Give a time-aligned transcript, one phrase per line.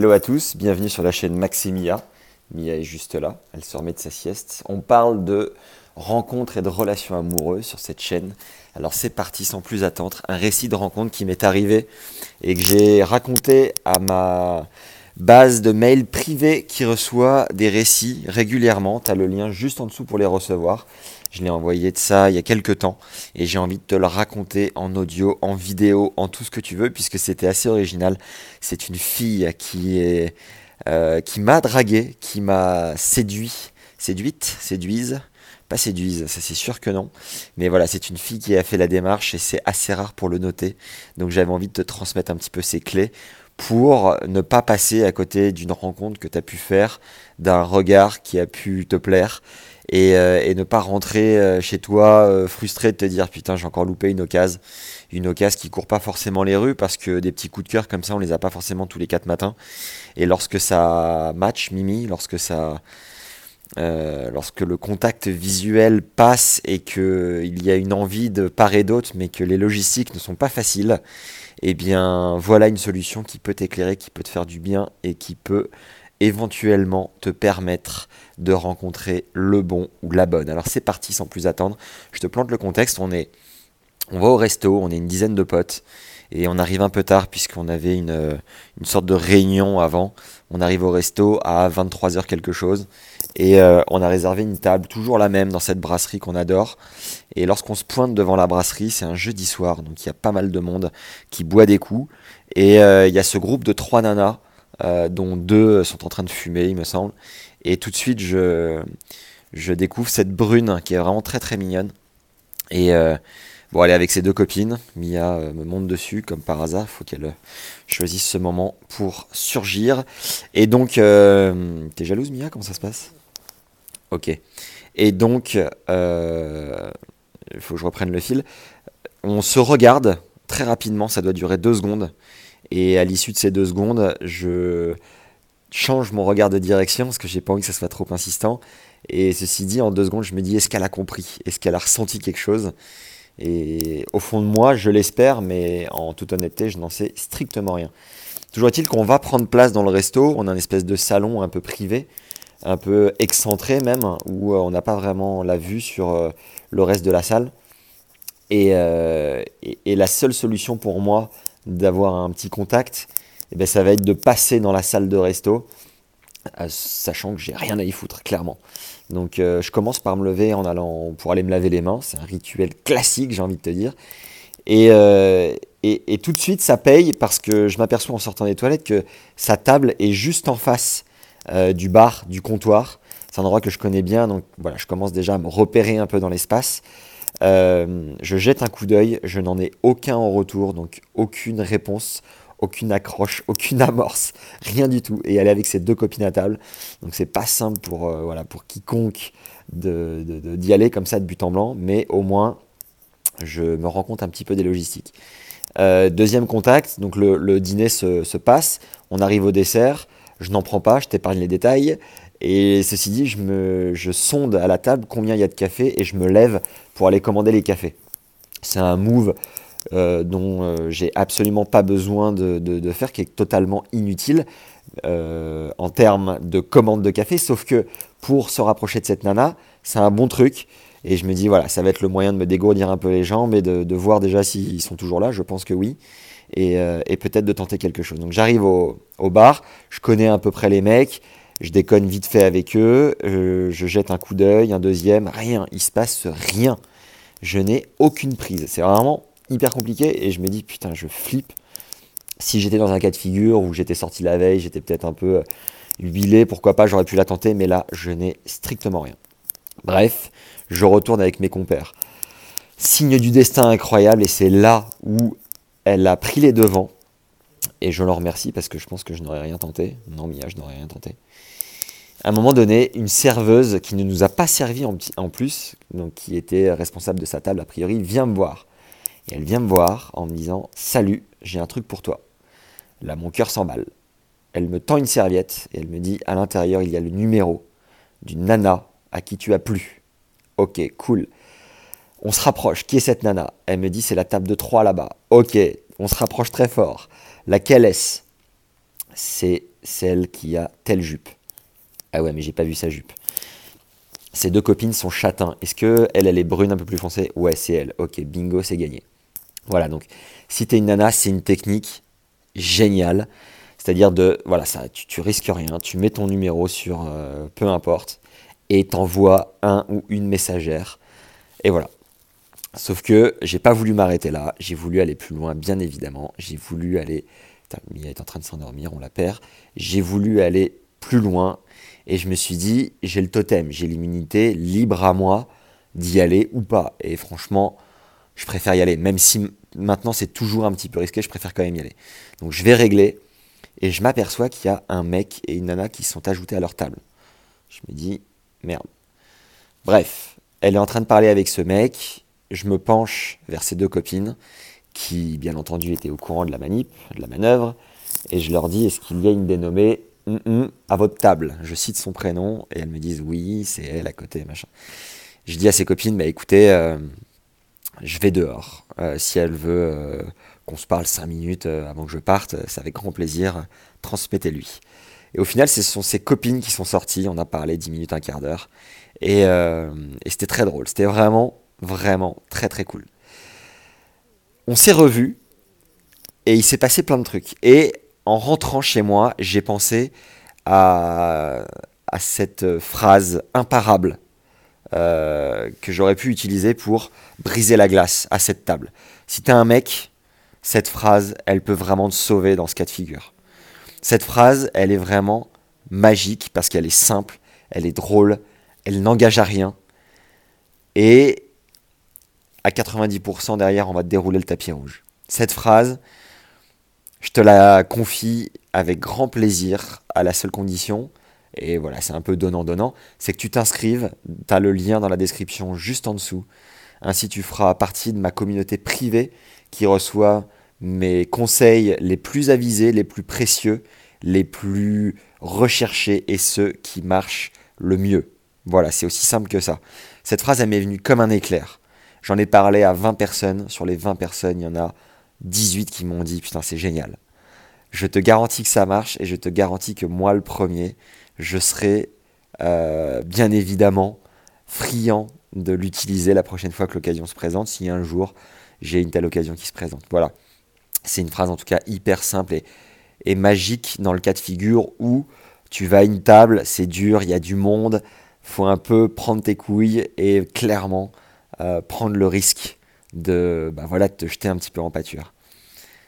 [0.00, 2.00] Hello à tous, bienvenue sur la chaîne Maximia.
[2.54, 4.62] Mia est juste là, elle se remet de sa sieste.
[4.68, 5.54] On parle de
[5.96, 8.36] rencontres et de relations amoureuses sur cette chaîne.
[8.76, 11.88] Alors c'est parti sans plus attendre, un récit de rencontre qui m'est arrivé
[12.42, 14.68] et que j'ai raconté à ma
[15.18, 19.00] base de mail privée qui reçoit des récits régulièrement.
[19.00, 20.86] Tu as le lien juste en dessous pour les recevoir.
[21.30, 22.98] Je l'ai envoyé de ça il y a quelques temps
[23.34, 26.60] et j'ai envie de te le raconter en audio, en vidéo, en tout ce que
[26.60, 28.16] tu veux puisque c'était assez original.
[28.60, 30.30] C'est une fille qui
[30.88, 35.20] euh, qui m'a dragué, qui m'a séduit, séduite, séduise,
[35.68, 37.10] pas séduise, ça c'est sûr que non.
[37.58, 40.28] Mais voilà, c'est une fille qui a fait la démarche et c'est assez rare pour
[40.28, 40.76] le noter.
[41.18, 43.12] Donc j'avais envie de te transmettre un petit peu ces clés
[43.58, 47.00] pour ne pas passer à côté d'une rencontre que tu as pu faire,
[47.38, 49.42] d'un regard qui a pu te plaire
[49.90, 53.66] et, euh, ne pas rentrer euh, chez toi euh, frustré de te dire putain j'ai
[53.66, 54.60] encore loupé une occasion,
[55.10, 57.88] une occasion qui court pas forcément les rues parce que des petits coups de cœur
[57.88, 59.56] comme ça on les a pas forcément tous les quatre matins.
[60.16, 62.80] Et lorsque ça match Mimi, lorsque ça
[63.76, 69.12] lorsque le contact visuel passe et qu'il y a une envie de part et d'autre,
[69.14, 71.00] mais que les logistiques ne sont pas faciles,
[71.62, 75.14] eh bien voilà une solution qui peut t'éclairer, qui peut te faire du bien et
[75.14, 75.68] qui peut
[76.20, 80.50] éventuellement te permettre de rencontrer le bon ou la bonne.
[80.50, 81.76] Alors c'est parti sans plus attendre.
[82.12, 82.98] Je te plante le contexte.
[82.98, 83.30] On est,
[84.10, 85.84] on va au resto, on est une dizaine de potes
[86.30, 88.38] et on arrive un peu tard puisqu'on avait une,
[88.78, 90.14] une sorte de réunion avant.
[90.50, 92.86] On arrive au resto à 23h quelque chose
[93.38, 96.76] et euh, on a réservé une table, toujours la même dans cette brasserie qu'on adore.
[97.36, 100.14] Et lorsqu'on se pointe devant la brasserie, c'est un jeudi soir, donc il y a
[100.14, 100.90] pas mal de monde
[101.30, 102.12] qui boit des coups.
[102.56, 104.38] Et euh, il y a ce groupe de trois nanas,
[104.82, 107.12] euh, dont deux sont en train de fumer, il me semble.
[107.64, 108.82] Et tout de suite, je,
[109.52, 111.90] je découvre cette brune qui est vraiment très très mignonne.
[112.70, 112.92] Et
[113.70, 114.78] Bon, elle est avec ses deux copines.
[114.96, 116.84] Mia euh, me monte dessus, comme par hasard.
[116.84, 117.30] Il faut qu'elle euh,
[117.86, 120.04] choisisse ce moment pour surgir.
[120.54, 122.48] Et donc, euh, t'es jalouse, Mia?
[122.48, 123.12] Comment ça se passe?
[124.10, 124.30] Ok.
[124.94, 125.64] Et donc, il
[127.60, 128.42] faut que je reprenne le fil.
[129.22, 132.12] On se regarde très rapidement, ça doit durer deux secondes.
[132.70, 134.94] Et à l'issue de ces deux secondes, je
[135.70, 138.60] change mon regard de direction parce que j'ai pas envie que ça soit trop insistant.
[139.10, 141.38] Et ceci dit, en deux secondes, je me dis est-ce qu'elle a compris?
[141.44, 142.72] Est-ce qu'elle a ressenti quelque chose?
[143.38, 147.72] Et au fond de moi, je l'espère, mais en toute honnêteté, je n'en sais strictement
[147.72, 147.90] rien.
[148.52, 151.42] Toujours est-il qu'on va prendre place dans le resto, on a une espèce de salon
[151.42, 152.08] un peu privé,
[152.64, 156.30] un peu excentré même, où euh, on n'a pas vraiment la vue sur euh,
[156.70, 157.52] le reste de la salle.
[158.50, 161.30] Euh, et, la seule solution pour moi
[161.66, 163.08] d'avoir un petit contact,
[163.52, 165.66] eh ben, ça va être de passer dans la salle de resto,
[166.68, 168.58] sachant que j'ai rien à y foutre, clairement.
[169.10, 172.00] Donc euh, je commence par me lever en allant pour aller me laver les mains.
[172.02, 173.94] C'est un rituel classique, j'ai envie de te dire.
[174.68, 178.54] Euh, et, et, tout de suite, ça paye parce que je m'aperçois en sortant des
[178.54, 179.04] toilettes que
[179.36, 181.04] sa table est juste en face
[181.50, 183.00] euh, du bar, du comptoir.
[183.30, 185.96] C'est un endroit que je connais bien, donc voilà, je commence déjà à me repérer
[185.96, 186.82] un peu dans l'espace.
[187.40, 192.22] je jette un coup d'œil, je n'en ai aucun en retour, donc aucune réponse,
[192.58, 194.32] aucune accroche, aucune amorce,
[194.62, 195.20] rien du tout.
[195.24, 196.58] Et elle est avec ses deux copines à table.
[197.02, 199.32] Donc c'est pas simple pour, euh, voilà, pour quiconque
[199.72, 202.58] d'y de, aller comme ça de but en blanc, mais au moins
[203.42, 205.14] je me rends compte un petit peu des logistiques.
[205.78, 208.80] Euh, deuxième contact, donc le, dîner se, passe,
[209.10, 210.08] on arrive au dessert,
[210.40, 211.98] je n'en prends pas, je t'épargne les détails.
[212.40, 215.54] Et ceci dit, je, me, je sonde à la table combien il y a de
[215.54, 216.60] café et je me lève
[216.94, 217.96] pour aller commander les cafés.
[218.62, 219.34] C'est un move
[219.92, 224.44] euh, dont euh, j'ai absolument pas besoin de, faire, qui est totalement inutile
[225.06, 227.86] euh, en termes de commande de café, sauf que
[228.20, 230.66] pour se rapprocher de cette nana, c'est un bon truc.
[231.04, 233.08] Et je me dis, voilà, ça va être le moyen de me dégourdir un peu
[233.08, 235.96] les jambes et de, voir déjà s'ils sont toujours là, je pense que oui.
[236.54, 236.76] Et,
[237.20, 238.18] peut-être de tenter quelque chose.
[238.18, 238.98] Donc j'arrive au,
[239.30, 241.22] bar, je connais à peu près les mecs,
[241.60, 245.80] je déconne vite fait avec eux, je jette un coup d'œil, un deuxième, rien, il
[245.80, 246.78] se passe rien.
[247.40, 248.64] Je n'ai aucune prise.
[248.66, 251.52] C'est vraiment hyper compliqué et je me dis putain je flippe.
[252.40, 255.12] Si j'étais dans un cas de figure où j'étais sorti la veille, j'étais peut-être un
[255.12, 255.42] peu euh,
[255.98, 259.16] huilé, pourquoi pas, j'aurais pu la tenter, mais là je n'ai strictement rien.
[259.84, 260.30] Bref,
[260.68, 261.92] je retourne avec mes compères.
[262.76, 265.36] Signe du destin incroyable et c'est là où
[265.84, 266.90] elle a pris les devants
[267.80, 269.96] et je l'en remercie parce que je pense que je n'aurais rien tenté.
[270.08, 271.16] Non Mia, je n'aurais rien tenté.
[272.24, 275.76] À un moment donné, une serveuse qui ne nous a pas servi en, en plus,
[275.94, 278.66] donc qui était responsable de sa table a priori, vient me voir.
[279.30, 282.20] Et elle vient me voir en me disant Salut, j'ai un truc pour toi.
[283.02, 283.86] Là, mon cœur s'emballe.
[284.52, 287.10] Elle me tend une serviette et elle me dit À l'intérieur, il y a le
[287.10, 287.64] numéro
[288.22, 290.02] d'une nana à qui tu as plu.
[290.56, 291.28] Ok, cool.
[292.22, 292.84] On se rapproche.
[292.84, 293.52] Qui est cette nana?
[293.66, 295.10] Elle me dit C'est la table de 3 là-bas.
[295.30, 295.56] Ok,
[295.98, 297.08] on se rapproche très fort.
[297.46, 298.22] Laquelle est-ce?
[299.14, 301.28] C'est celle qui a telle jupe.
[302.12, 303.12] Ah ouais, mais j'ai pas vu sa jupe.
[304.32, 305.56] Ces deux copines sont châtains.
[305.62, 307.30] Est-ce que elle, elle est brune un peu plus foncée?
[307.36, 307.94] Ouais, c'est elle.
[307.98, 309.02] Ok, bingo, c'est gagné.
[309.68, 310.04] Voilà, donc
[310.48, 312.02] si t'es une nana, c'est une technique
[312.54, 313.28] géniale.
[313.78, 318.20] C'est-à-dire de, voilà, ça, tu, risques rien, tu mets ton numéro sur euh, peu importe,
[318.68, 320.98] et t'envoies un ou une messagère.
[321.64, 321.88] Et voilà.
[322.74, 326.34] Sauf que j'ai pas voulu m'arrêter là, j'ai voulu aller plus loin, bien évidemment.
[326.38, 327.24] J'ai voulu aller.
[327.94, 329.38] Mia est en train de s'endormir, on la perd.
[329.76, 331.58] J'ai voulu aller plus loin
[332.06, 335.48] et je me suis dit, j'ai le totem, j'ai l'immunité, libre à moi
[335.94, 336.94] d'y aller ou pas.
[337.00, 337.76] Et franchement,
[338.34, 338.96] je préfère y aller.
[338.96, 341.96] Même si maintenant c'est toujours un petit peu risqué, je préfère quand même y aller.
[342.40, 343.18] Donc je vais régler
[343.80, 346.60] et je m'aperçois qu'il y a un mec et une nana qui sont ajoutés à
[346.60, 346.98] leur table.
[347.68, 348.20] Je me dis,
[348.62, 348.86] merde.
[349.84, 352.24] Bref, elle est en train de parler avec ce mec.
[352.50, 354.36] Je me penche vers ses deux copines
[354.94, 357.76] qui, bien entendu, étaient au courant de la manip, de la manœuvre.
[358.30, 360.00] Et je leur dis, est-ce qu'il y a une dénommée
[360.88, 361.56] à votre table?
[361.62, 364.68] Je cite son prénom et elles me disent, oui, c'est elle à côté, machin.
[365.44, 366.98] Je dis à ses copines, bah écoutez, euh,
[368.02, 368.86] je vais dehors.
[369.00, 370.22] Euh, si elle veut euh,
[370.66, 373.66] qu'on se parle cinq minutes avant que je parte, c'est avec grand plaisir,
[374.02, 374.80] transmettez-lui.
[375.34, 377.26] Et au final, ce sont ses copines qui sont sorties.
[377.28, 378.68] On a parlé 10 minutes, un quart d'heure.
[379.20, 379.90] Et, euh,
[380.26, 380.88] c'était très drôle.
[380.88, 383.04] C'était vraiment, vraiment très, très cool.
[384.66, 385.38] On s'est revus
[386.46, 387.54] et il s'est passé plein de trucs.
[387.62, 387.92] Et
[388.24, 390.12] en rentrant chez moi, j'ai pensé
[390.66, 391.66] à,
[392.18, 394.18] cette phrase imparable
[394.94, 397.10] euh, que j'aurais pu utiliser pour
[397.44, 398.92] briser la glace à cette table.
[399.26, 400.10] Si t'es un mec,
[400.62, 403.34] cette phrase, elle peut vraiment te sauver dans ce cas de figure.
[404.00, 405.48] Cette phrase, elle est vraiment
[405.90, 407.38] magique parce qu'elle est simple,
[407.70, 408.38] elle est drôle,
[408.84, 409.74] elle n'engage à rien.
[410.94, 411.44] Et
[412.64, 415.04] à 90% derrière, on va te dérouler le tapis rouge.
[415.28, 415.98] Cette phrase,
[417.20, 421.10] je te la confie avec grand plaisir, à la seule condition,
[421.56, 424.10] et voilà, c'est un peu donnant-donnant, c'est que tu t'inscrives,
[424.46, 426.44] tu as le lien dans la description juste en dessous.
[427.00, 429.32] Ainsi, tu feras partie de ma communauté privée
[429.70, 430.48] qui reçoit
[430.80, 433.82] mes conseils les plus avisés, les plus précieux,
[434.22, 438.32] les plus recherchés et ceux qui marchent le mieux.
[438.66, 439.80] Voilà, c'est aussi simple que ça.
[440.24, 441.80] Cette phrase, elle m'est venue comme un éclair.
[442.22, 443.68] J'en ai parlé à 20 personnes.
[443.68, 444.94] Sur les 20 personnes, il y en a
[445.42, 447.16] 18 qui m'ont dit Putain, c'est génial.
[447.90, 450.96] Je te garantis que ça marche et je te garantis que moi, le premier,
[451.38, 452.10] je serai
[452.60, 454.18] euh, bien évidemment
[454.66, 458.34] friand de l'utiliser la prochaine fois que l'occasion se présente, si un jour
[458.80, 460.02] j'ai une telle occasion qui se présente.
[460.10, 460.32] Voilà.
[461.04, 462.60] C'est une phrase en tout cas hyper simple
[463.24, 465.26] et, magique dans le cas de figure où
[465.70, 468.02] tu vas à une table, c'est dur, il y a du monde,
[468.42, 471.12] faut un peu prendre tes couilles et clairement
[471.60, 472.78] euh, prendre le risque
[473.12, 475.32] de, bah voilà, te jeter un petit peu en pâture.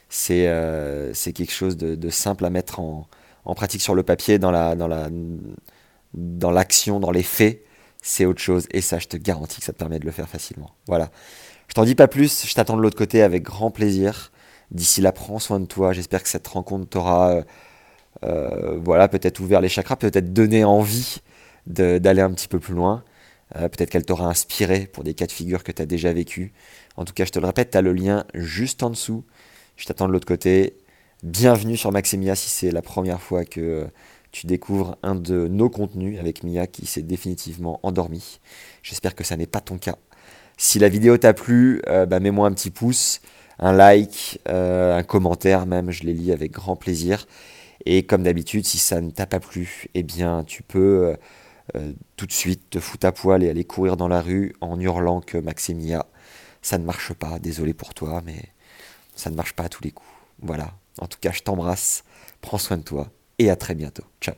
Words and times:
C'est 0.09 0.47
euh, 0.47 1.13
quelque 1.13 1.51
chose 1.51 1.77
de, 1.77 2.09
simple 2.09 2.45
à 2.45 2.49
mettre 2.49 2.79
en, 2.79 3.07
pratique 3.55 3.81
sur 3.81 3.95
le 3.95 4.03
papier, 4.03 4.39
dans 4.39 4.51
l'action, 6.51 6.99
dans 6.99 7.11
les 7.11 7.23
faits, 7.23 7.63
c'est 8.01 8.25
autre 8.25 8.41
chose. 8.41 8.67
Et 8.71 8.81
ça, 8.81 8.99
je 8.99 9.07
te 9.07 9.17
garantis 9.17 9.59
que 9.59 9.65
ça 9.65 9.73
te 9.73 9.77
permet 9.77 9.99
de 9.99 10.05
le 10.05 10.11
faire 10.11 10.27
facilement. 10.27 10.71
Voilà. 10.87 11.09
Je 11.67 11.73
t'en 11.73 11.85
dis 11.85 11.95
pas 11.95 12.07
plus, 12.07 12.45
je 12.45 12.53
t'attends 12.53 12.75
de 12.75 12.81
l'autre 12.81 12.97
côté 12.97 13.21
avec 13.21 13.43
grand 13.43 13.71
plaisir. 13.71 14.31
D'ici 14.71 15.01
là, 15.01 15.11
prends 15.11 15.39
soin 15.39 15.59
de 15.59 15.65
toi. 15.65 15.93
J'espère 15.93 16.23
que 16.23 16.29
cette 16.29 16.47
rencontre 16.47 16.87
t'aura 16.89 17.31
euh, 17.31 17.43
euh, 18.23 18.77
voilà, 18.83 19.07
peut-être 19.07 19.39
ouvert 19.39 19.61
les 19.61 19.69
chakras, 19.69 19.95
peut-être 19.95 20.33
donné 20.33 20.63
envie 20.63 21.17
d'aller 21.67 22.21
un 22.21 22.31
petit 22.31 22.47
peu 22.47 22.59
plus 22.59 22.73
loin. 22.73 23.03
Euh, 23.55 23.67
peut-être 23.67 23.89
qu'elle 23.89 24.05
t'aura 24.05 24.27
inspiré 24.27 24.87
pour 24.87 25.03
des 25.03 25.13
cas 25.13 25.27
de 25.27 25.31
figure 25.31 25.63
que 25.63 25.71
tu 25.71 25.81
as 25.81 25.85
déjà 25.85 26.13
vécu. 26.13 26.53
En 26.95 27.05
tout 27.05 27.13
cas, 27.13 27.25
je 27.25 27.31
te 27.31 27.39
le 27.39 27.45
répète, 27.45 27.71
tu 27.71 27.77
as 27.77 27.81
le 27.81 27.93
lien 27.93 28.25
juste 28.33 28.83
en 28.83 28.89
dessous. 28.89 29.23
Je 29.75 29.85
t'attends 29.85 30.07
de 30.07 30.13
l'autre 30.13 30.27
côté. 30.27 30.77
Bienvenue 31.23 31.77
sur 31.77 31.91
Maximia 31.91 32.35
si 32.35 32.49
c'est 32.49 32.71
la 32.71 32.81
première 32.81 33.21
fois 33.21 33.45
que 33.45 33.87
tu 34.31 34.47
découvres 34.47 34.97
un 35.03 35.15
de 35.15 35.47
nos 35.47 35.69
contenus 35.69 36.19
avec 36.19 36.43
Mia 36.43 36.67
qui 36.67 36.85
s'est 36.85 37.01
définitivement 37.01 37.79
endormi. 37.83 38.39
J'espère 38.81 39.15
que 39.15 39.23
ça 39.23 39.37
n'est 39.37 39.45
pas 39.47 39.61
ton 39.61 39.77
cas. 39.77 39.97
Si 40.57 40.79
la 40.79 40.89
vidéo 40.89 41.17
t'a 41.17 41.33
plu, 41.33 41.81
bah, 41.85 42.19
mets-moi 42.19 42.47
un 42.47 42.53
petit 42.53 42.71
pouce 42.71 43.21
un 43.61 43.73
like, 43.73 44.41
euh, 44.49 44.97
un 44.97 45.03
commentaire 45.03 45.65
même, 45.65 45.91
je 45.91 46.03
les 46.03 46.13
lis 46.13 46.31
avec 46.31 46.51
grand 46.51 46.75
plaisir. 46.75 47.27
Et 47.85 48.03
comme 48.05 48.23
d'habitude, 48.23 48.65
si 48.65 48.77
ça 48.77 49.01
ne 49.01 49.11
t'a 49.11 49.27
pas 49.27 49.39
plu, 49.39 49.85
eh 49.93 50.03
bien 50.03 50.43
tu 50.43 50.63
peux 50.63 51.07
euh, 51.07 51.15
euh, 51.75 51.93
tout 52.17 52.25
de 52.25 52.31
suite 52.31 52.69
te 52.71 52.79
foutre 52.79 53.07
à 53.07 53.11
poil 53.11 53.43
et 53.43 53.49
aller 53.49 53.63
courir 53.63 53.97
dans 53.97 54.07
la 54.07 54.21
rue 54.21 54.55
en 54.61 54.79
hurlant 54.79 55.21
que 55.21 55.37
Maximia, 55.37 56.05
ça 56.61 56.77
ne 56.77 56.85
marche 56.85 57.13
pas, 57.13 57.39
désolé 57.39 57.73
pour 57.73 57.93
toi, 57.93 58.21
mais 58.25 58.43
ça 59.15 59.29
ne 59.29 59.35
marche 59.35 59.53
pas 59.53 59.63
à 59.63 59.69
tous 59.69 59.83
les 59.83 59.91
coups. 59.91 60.09
Voilà, 60.41 60.73
en 61.01 61.07
tout 61.07 61.19
cas 61.19 61.31
je 61.33 61.41
t'embrasse, 61.41 62.05
prends 62.39 62.57
soin 62.57 62.77
de 62.77 62.83
toi 62.83 63.11
et 63.39 63.49
à 63.49 63.57
très 63.57 63.75
bientôt. 63.75 64.05
Ciao 64.21 64.35